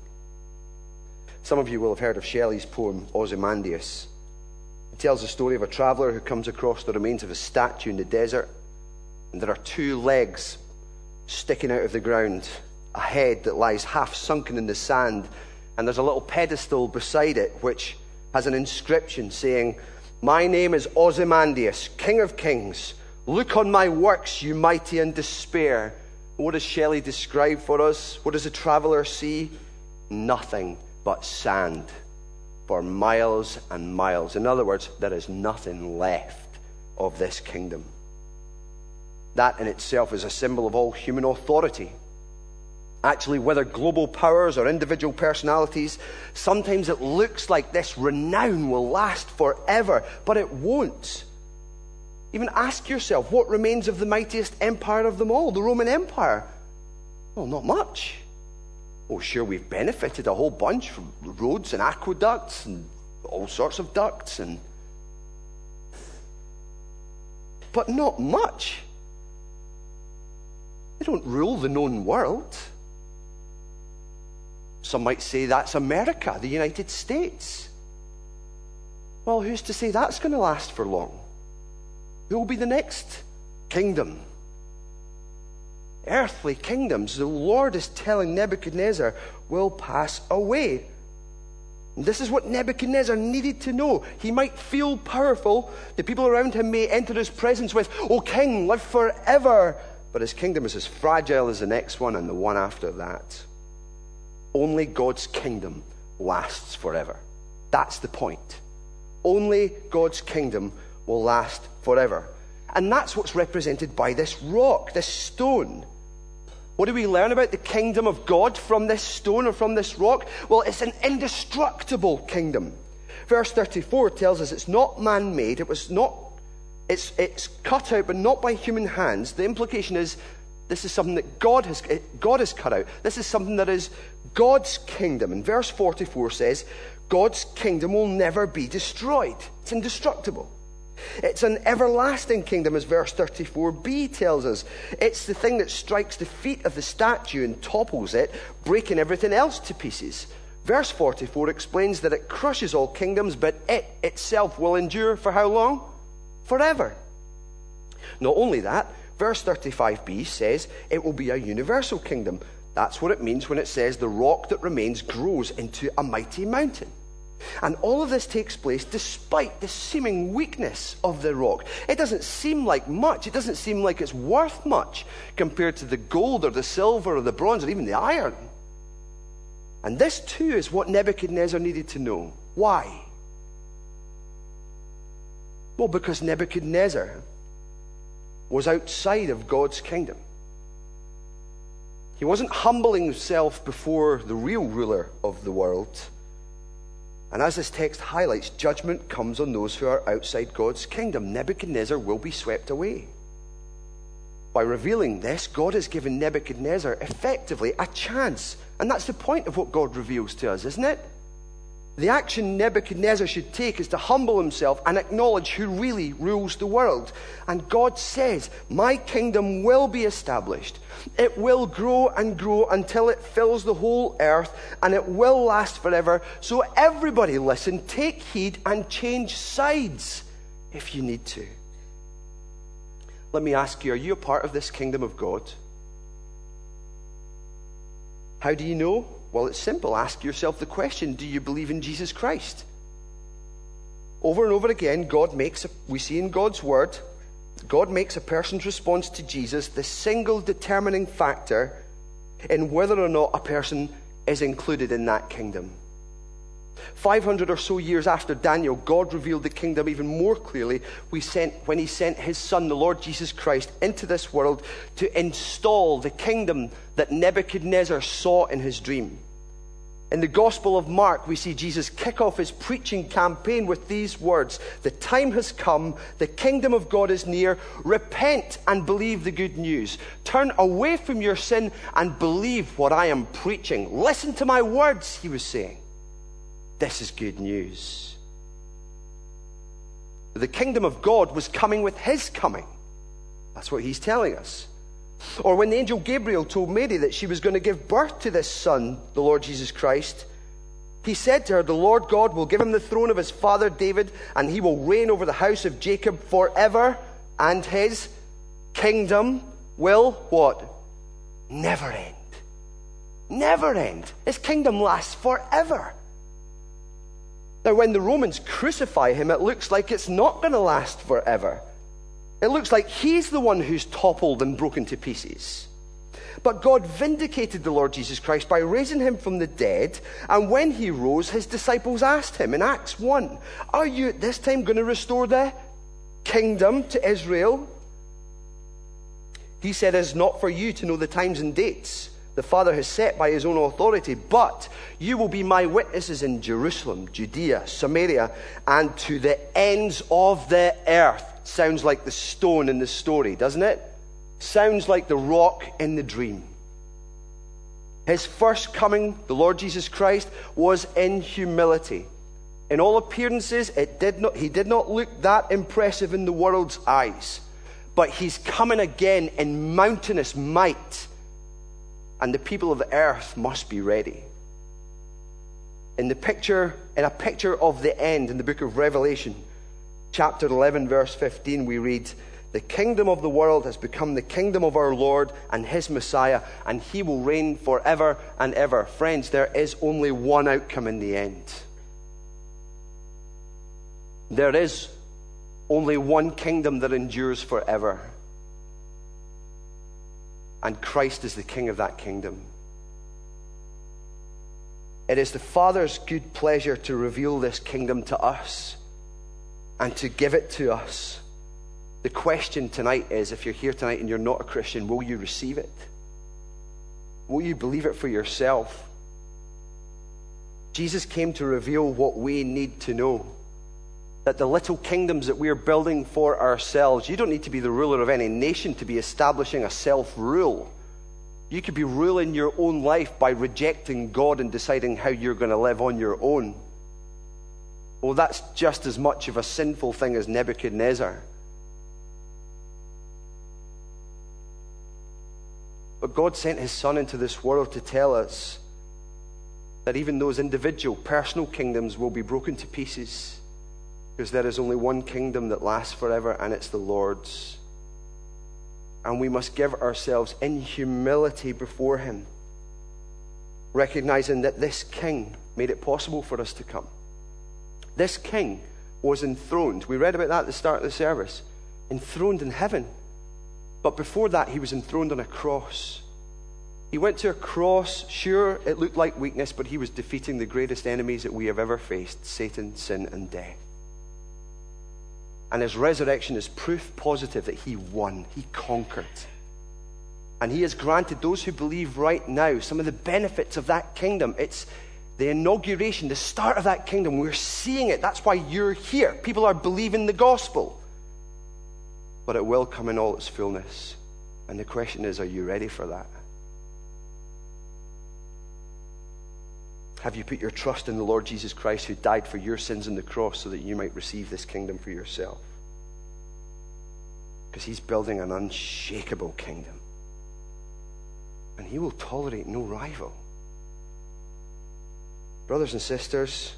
[1.43, 4.07] Some of you will have heard of Shelley's poem Ozymandias.
[4.93, 7.91] It tells the story of a traveler who comes across the remains of a statue
[7.91, 8.49] in the desert,
[9.33, 10.59] and there are two legs
[11.27, 12.49] sticking out of the ground,
[12.95, 15.27] a head that lies half sunken in the sand,
[15.77, 17.97] and there's a little pedestal beside it which
[18.35, 19.77] has an inscription saying,
[20.21, 22.95] My name is Ozymandias, King of Kings.
[23.27, 25.95] Look on my works, you mighty in despair.
[26.37, 28.19] What does Shelley describe for us?
[28.25, 29.51] What does the traveler see?
[30.11, 31.87] Nothing but sand
[32.67, 34.37] for miles and miles.
[34.37, 36.59] In other words, there is nothing left
[36.97, 37.85] of this kingdom.
[39.35, 41.93] That in itself is a symbol of all human authority.
[43.05, 45.99] Actually, whether global powers or individual personalities,
[46.35, 51.25] sometimes it looks like this renown will last forever, but it won't.
[52.33, 56.47] Even ask yourself what remains of the mightiest empire of them all, the Roman Empire?
[57.35, 58.22] Well, not much.
[59.13, 62.89] Oh, sure, we've benefited a whole bunch from roads and aqueducts and
[63.25, 64.59] all sorts of ducts and.
[67.73, 68.79] But not much.
[70.99, 72.57] They don't rule the known world.
[74.81, 77.69] Some might say that's America, the United States.
[79.27, 81.21] Well, who's to say that's going to last for long?
[82.31, 83.23] Who will be the next
[83.69, 84.21] kingdom?
[86.07, 89.15] Earthly kingdoms, the Lord is telling Nebuchadnezzar,
[89.49, 90.87] will pass away.
[91.97, 94.05] This is what Nebuchadnezzar needed to know.
[94.19, 95.71] He might feel powerful.
[95.97, 99.77] The people around him may enter his presence with, O king, live forever.
[100.13, 103.45] But his kingdom is as fragile as the next one and the one after that.
[104.55, 105.83] Only God's kingdom
[106.19, 107.17] lasts forever.
[107.71, 108.61] That's the point.
[109.25, 110.73] Only God's kingdom
[111.07, 112.27] will last forever.
[112.75, 115.85] And that's what's represented by this rock, this stone.
[116.77, 119.99] What do we learn about the kingdom of God from this stone or from this
[119.99, 120.27] rock?
[120.49, 122.73] Well, it's an indestructible kingdom.
[123.27, 126.15] Verse 34 tells us it's not man made, it was not,
[126.89, 129.33] it's, it's cut out, but not by human hands.
[129.33, 130.17] The implication is
[130.69, 131.83] this is something that God has,
[132.19, 132.87] God has cut out.
[133.03, 133.91] This is something that is
[134.33, 135.33] God's kingdom.
[135.33, 136.65] And verse 44 says,
[137.09, 139.37] God's kingdom will never be destroyed.
[139.61, 140.51] It's indestructible.
[141.23, 144.65] It's an everlasting kingdom, as verse 34b tells us.
[145.01, 148.33] It's the thing that strikes the feet of the statue and topples it,
[148.65, 150.27] breaking everything else to pieces.
[150.65, 155.49] Verse 44 explains that it crushes all kingdoms, but it itself will endure for how
[155.49, 155.83] long?
[156.45, 156.95] Forever.
[158.21, 162.41] Not only that, verse 35b says it will be a universal kingdom.
[162.75, 166.47] That's what it means when it says the rock that remains grows into a mighty
[166.47, 166.91] mountain.
[167.63, 171.65] And all of this takes place despite the seeming weakness of the rock.
[171.89, 173.27] It doesn't seem like much.
[173.27, 177.21] It doesn't seem like it's worth much compared to the gold or the silver or
[177.21, 178.35] the bronze or even the iron.
[179.83, 182.33] And this too is what Nebuchadnezzar needed to know.
[182.55, 183.03] Why?
[185.77, 187.23] Well, because Nebuchadnezzar
[188.49, 190.19] was outside of God's kingdom.
[192.19, 196.01] He wasn't humbling himself before the real ruler of the world.
[197.33, 201.33] And as this text highlights, judgment comes on those who are outside God's kingdom.
[201.33, 203.09] Nebuchadnezzar will be swept away.
[204.53, 208.59] By revealing this, God has given Nebuchadnezzar effectively a chance.
[208.79, 210.99] And that's the point of what God reveals to us, isn't it?
[211.97, 216.67] The action Nebuchadnezzar should take is to humble himself and acknowledge who really rules the
[216.67, 217.13] world.
[217.47, 220.79] And God says, My kingdom will be established.
[221.19, 225.83] It will grow and grow until it fills the whole earth, and it will last
[225.83, 226.23] forever.
[226.41, 230.25] So, everybody, listen, take heed and change sides
[230.73, 231.47] if you need to.
[233.33, 235.43] Let me ask you are you a part of this kingdom of God?
[238.39, 239.07] How do you know?
[239.33, 239.97] Well, it's simple.
[239.97, 242.65] Ask yourself the question Do you believe in Jesus Christ?
[244.23, 246.97] Over and over again, God makes, a, we see in God's word,
[247.67, 251.73] God makes a person's response to Jesus the single determining factor
[252.49, 253.89] in whether or not a person
[254.27, 255.73] is included in that kingdom.
[256.95, 261.55] 500 or so years after Daniel, God revealed the kingdom even more clearly we sent,
[261.67, 264.63] when he sent his son, the Lord Jesus Christ, into this world
[264.97, 269.19] to install the kingdom that Nebuchadnezzar saw in his dream.
[270.13, 274.21] In the Gospel of Mark, we see Jesus kick off his preaching campaign with these
[274.21, 277.59] words The time has come, the kingdom of God is near.
[277.83, 279.97] Repent and believe the good news.
[280.25, 283.99] Turn away from your sin and believe what I am preaching.
[283.99, 285.82] Listen to my words, he was saying.
[286.83, 288.17] This is good news.
[290.35, 292.67] The kingdom of God was coming with his coming.
[293.55, 294.67] That's what he's telling us.
[295.45, 298.33] Or when the angel Gabriel told Mary that she was going to give birth to
[298.33, 300.27] this son, the Lord Jesus Christ,
[301.05, 303.71] he said to her, The Lord God will give him the throne of his father
[303.71, 306.99] David, and he will reign over the house of Jacob forever,
[307.39, 308.09] and his
[308.75, 309.45] kingdom
[309.77, 310.69] will what?
[311.49, 312.17] Never end.
[313.29, 314.11] Never end.
[314.25, 315.95] His kingdom lasts forever.
[317.65, 321.61] Now, when the Romans crucify him, it looks like it's not going to last forever.
[322.41, 325.69] It looks like he's the one who's toppled and broken to pieces.
[326.43, 330.01] But God vindicated the Lord Jesus Christ by raising him from the dead.
[330.29, 333.39] And when he rose, his disciples asked him in Acts 1
[333.73, 335.53] Are you at this time going to restore the
[336.25, 337.69] kingdom to Israel?
[339.61, 342.75] He said, It is not for you to know the times and dates the Father
[342.75, 344.69] has set by his own authority, but
[344.99, 348.31] you will be my witnesses in Jerusalem, Judea, Samaria,
[348.67, 351.25] and to the ends of the earth.
[351.45, 353.83] Sounds like the stone in the story, doesn't it?
[354.39, 356.43] Sounds like the rock in the dream.
[358.07, 362.07] His first coming, the Lord Jesus Christ, was in humility,
[362.71, 366.79] In all appearances, it did not, he did not look that impressive in the world's
[366.87, 367.41] eyes.
[367.95, 371.07] But he's coming again in mountainous might.
[372.23, 374.23] And the people of the earth must be ready.
[375.99, 379.35] In the picture, in a picture of the end in the book of Revelation,
[380.13, 382.09] chapter 11, verse 15, we read,
[382.53, 386.43] The kingdom of the world has become the kingdom of our Lord and his Messiah,
[386.65, 388.85] and he will reign forever and ever.
[388.85, 391.53] Friends, there is only one outcome in the end.
[394.31, 394.89] There is
[395.69, 398.01] only one kingdom that endures forever.
[400.63, 402.41] And Christ is the king of that kingdom.
[405.09, 408.77] It is the Father's good pleasure to reveal this kingdom to us
[409.81, 411.21] and to give it to us.
[412.03, 415.19] The question tonight is if you're here tonight and you're not a Christian, will you
[415.19, 415.71] receive it?
[417.29, 418.85] Will you believe it for yourself?
[420.73, 423.27] Jesus came to reveal what we need to know
[424.25, 427.71] that the little kingdoms that we're building for ourselves, you don't need to be the
[427.71, 430.73] ruler of any nation to be establishing a self rule.
[431.51, 435.51] You could be ruling your own life by rejecting God and deciding how you're going
[435.51, 436.55] to live on your own.
[438.01, 441.21] Well, that's just as much of a sinful thing as Nebuchadnezzar.
[446.01, 448.59] But God sent his Son into this world to tell us
[449.85, 453.41] that even those individual, personal kingdoms will be broken to pieces
[454.23, 457.57] because there is only one kingdom that lasts forever, and it's the Lord's.
[459.05, 462.27] And we must give ourselves in humility before Him,
[463.73, 466.87] recognizing that this King made it possible for us to come.
[467.97, 468.61] This King
[469.03, 469.87] was enthroned.
[469.87, 471.43] We read about that at the start of the service.
[471.91, 472.87] Enthroned in heaven.
[473.83, 476.01] But before that, he was enthroned on a cross.
[476.93, 478.09] He went to a cross.
[478.09, 481.59] Sure, it looked like weakness, but he was defeating the greatest enemies that we have
[481.59, 483.57] ever faced Satan, sin, and death.
[485.53, 489.05] And his resurrection is proof positive that he won, he conquered.
[490.41, 493.95] And he has granted those who believe right now some of the benefits of that
[493.95, 494.35] kingdom.
[494.39, 494.67] It's
[495.19, 497.19] the inauguration, the start of that kingdom.
[497.19, 498.01] We're seeing it.
[498.01, 499.13] That's why you're here.
[499.23, 500.81] People are believing the gospel.
[502.25, 503.97] But it will come in all its fullness.
[504.49, 506.07] And the question is are you ready for that?
[510.03, 512.89] Have you put your trust in the Lord Jesus Christ who died for your sins
[512.89, 515.39] on the cross so that you might receive this kingdom for yourself?
[517.49, 519.79] Because he's building an unshakable kingdom.
[521.57, 523.13] And he will tolerate no rival.
[525.47, 526.57] Brothers and sisters,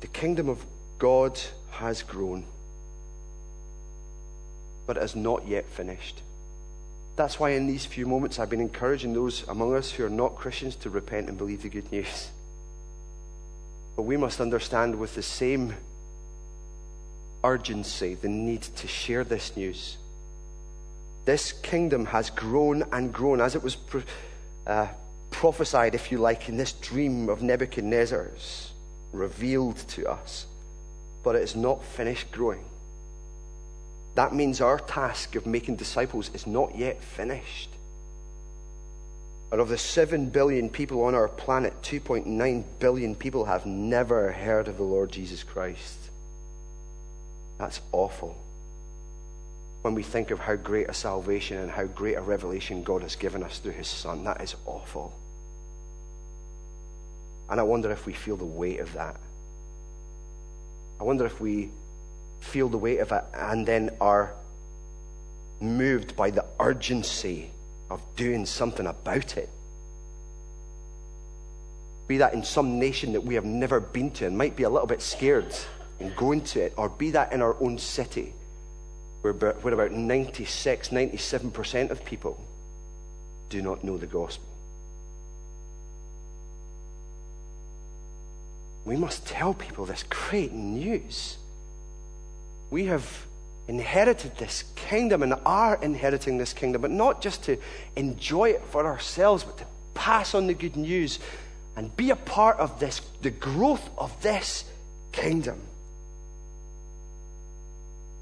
[0.00, 0.66] the kingdom of
[0.98, 1.40] God
[1.70, 2.46] has grown,
[4.88, 6.20] but it has not yet finished.
[7.16, 10.34] That's why, in these few moments, I've been encouraging those among us who are not
[10.34, 12.30] Christians to repent and believe the good news.
[13.94, 15.74] But we must understand with the same
[17.44, 19.96] urgency the need to share this news.
[21.24, 23.76] This kingdom has grown and grown as it was
[24.66, 24.88] uh,
[25.30, 28.72] prophesied, if you like, in this dream of Nebuchadnezzar's,
[29.12, 30.46] revealed to us.
[31.22, 32.64] But it is not finished growing.
[34.14, 37.70] That means our task of making disciples is not yet finished.
[39.52, 44.68] Out of the 7 billion people on our planet, 2.9 billion people have never heard
[44.68, 45.98] of the Lord Jesus Christ.
[47.58, 48.36] That's awful.
[49.82, 53.16] When we think of how great a salvation and how great a revelation God has
[53.16, 55.12] given us through His Son, that is awful.
[57.48, 59.16] And I wonder if we feel the weight of that.
[60.98, 61.70] I wonder if we
[62.44, 64.34] feel the weight of it and then are
[65.60, 67.50] moved by the urgency
[67.90, 69.48] of doing something about it.
[72.06, 74.68] Be that in some nation that we have never been to and might be a
[74.68, 75.54] little bit scared
[76.00, 78.34] in going to it, or be that in our own city,
[79.22, 82.38] where, where about 96, 97% of people
[83.48, 84.46] do not know the gospel.
[88.84, 91.38] We must tell people this great news
[92.74, 93.24] we have
[93.68, 97.56] inherited this kingdom and are inheriting this kingdom, but not just to
[97.94, 99.64] enjoy it for ourselves, but to
[99.94, 101.20] pass on the good news
[101.76, 104.64] and be a part of this, the growth of this
[105.12, 105.60] kingdom.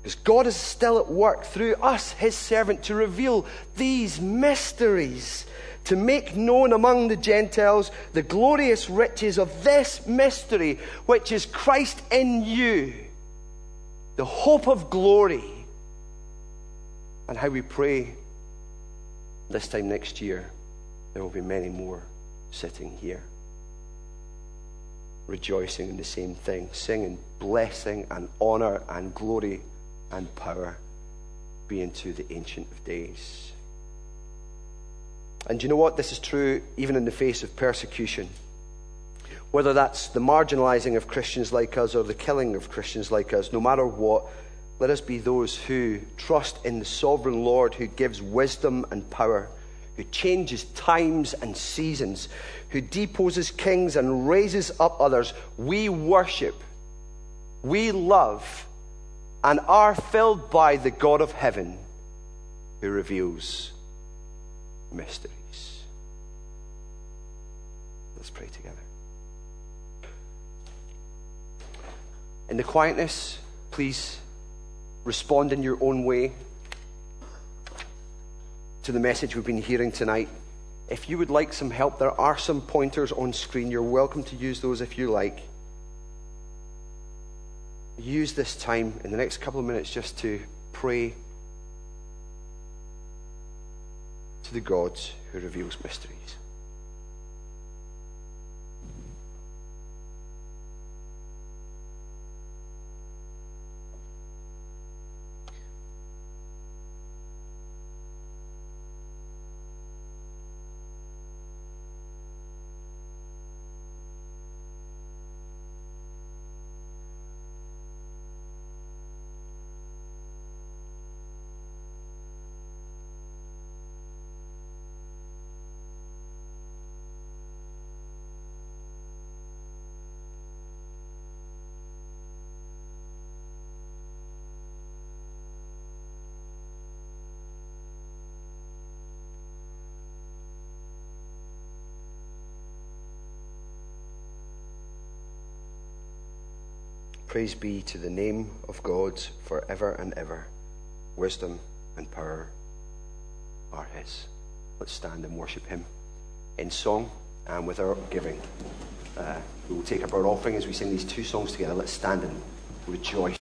[0.03, 3.47] Because God is still at work through us, his servant, to reveal
[3.77, 5.47] these mysteries,
[5.85, 12.03] to make known among the Gentiles the glorious riches of this mystery, which is Christ
[12.11, 12.93] in you
[14.17, 15.45] the hope of glory,
[17.29, 18.15] and how we pray
[19.49, 20.51] this time next year,
[21.15, 22.03] there will be many more
[22.51, 23.23] sitting here.
[25.27, 29.61] rejoicing in the same thing, singing blessing and honor and glory
[30.11, 30.77] and power
[31.69, 33.53] be unto the Ancient of Days.
[35.47, 35.97] And you know what?
[35.97, 38.29] This is true even in the face of persecution.
[39.53, 43.53] Whether that's the marginalizing of Christians like us or the killing of Christians like us,
[43.53, 44.27] no matter what,
[44.79, 49.49] let us be those who trust in the sovereign Lord who gives wisdom and power,
[49.97, 52.29] who changes times and seasons,
[52.71, 55.35] who deposes kings and raises up others.
[55.59, 56.57] We worship,
[57.63, 58.67] we love,
[59.45, 61.79] and are filled by the God of heaven
[62.81, 63.71] who reveals
[64.91, 65.83] mysteries.
[68.17, 68.77] Let's pray together.
[72.53, 73.39] In the quietness,
[73.71, 74.19] please
[75.05, 76.33] respond in your own way
[78.83, 80.29] to the message we've been hearing tonight.
[80.87, 83.71] If you would like some help, there are some pointers on screen.
[83.71, 85.41] You're welcome to use those if you like.
[87.97, 90.43] Use this time in the next couple of minutes just to
[90.75, 91.15] pray
[94.43, 95.01] to the God
[95.33, 96.37] who reveals mysteries.
[147.33, 150.49] Praise be to the name of God forever and ever.
[151.16, 151.61] Wisdom
[151.97, 152.49] and power
[153.72, 154.26] are His.
[154.78, 155.87] Let's stand and worship Him
[156.59, 157.11] in song
[157.47, 158.39] and with our giving.
[159.16, 161.72] Uh, we will take up our offering as we sing these two songs together.
[161.72, 162.43] Let's stand and
[162.87, 163.30] rejoice.